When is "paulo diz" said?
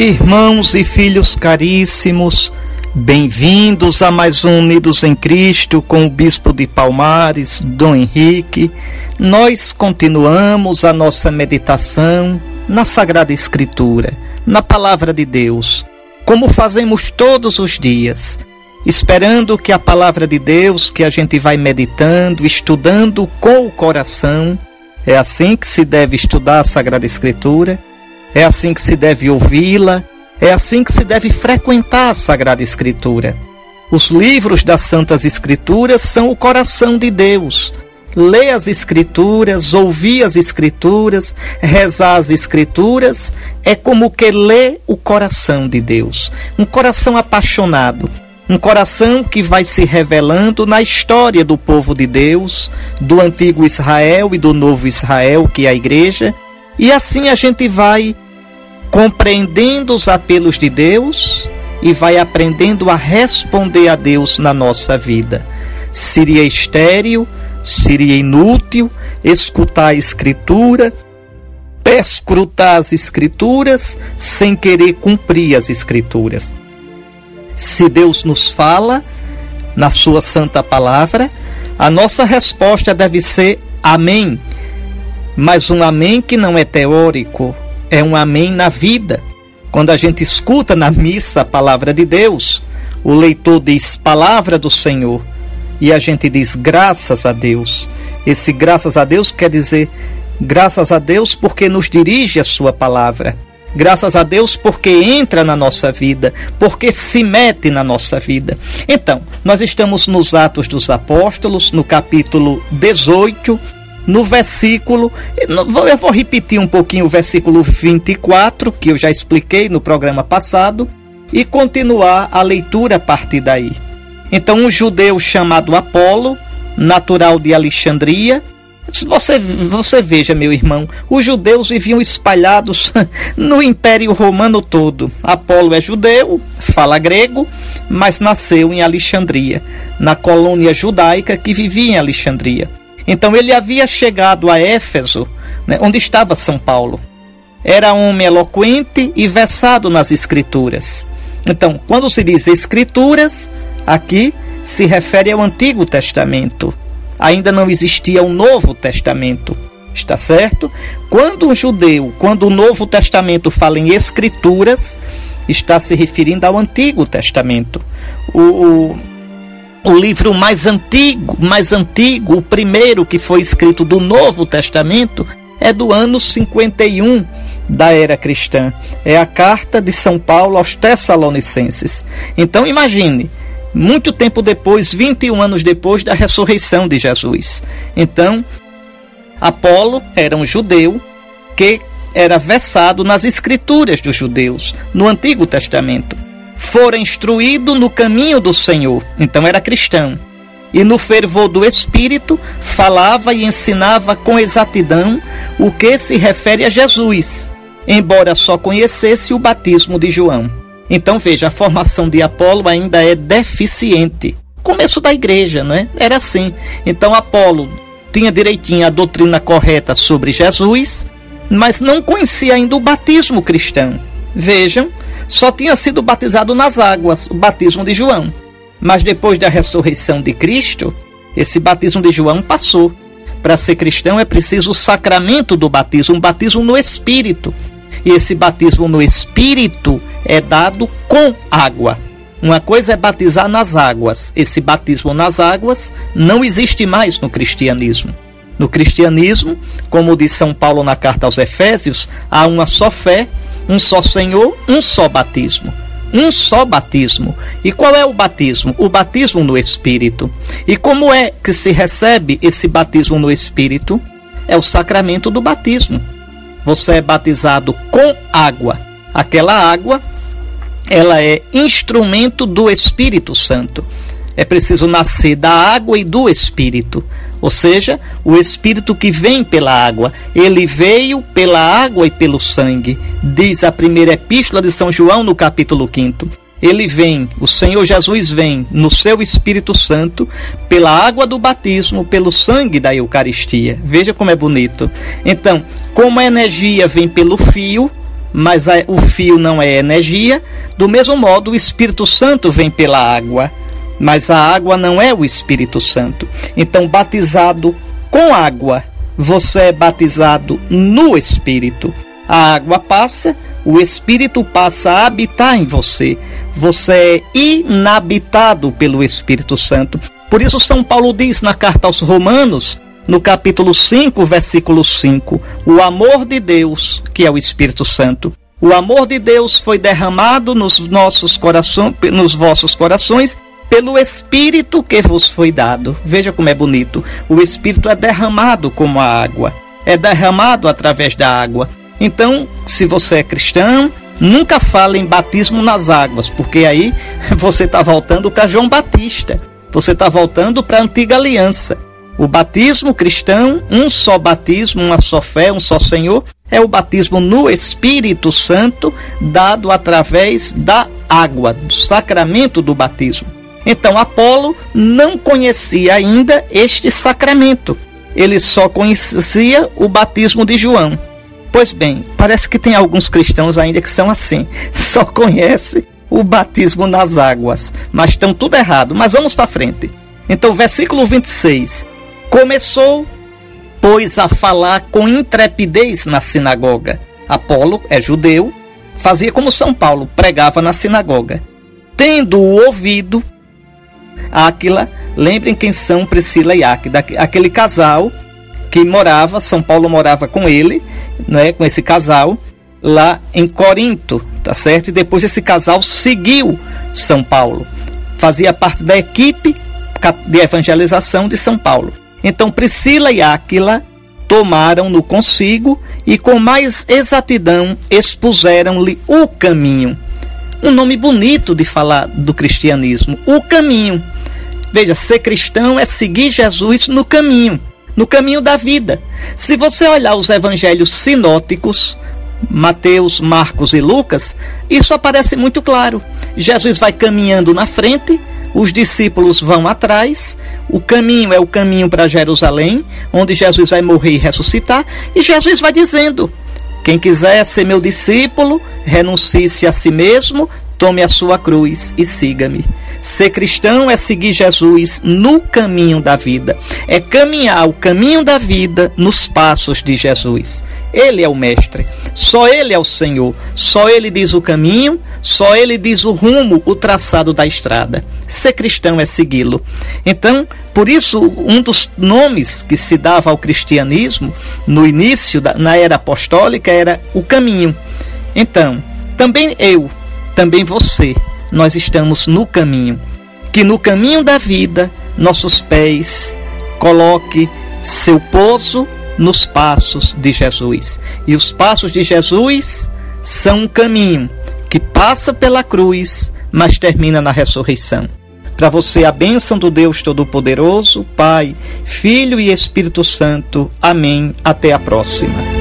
320.82-321.42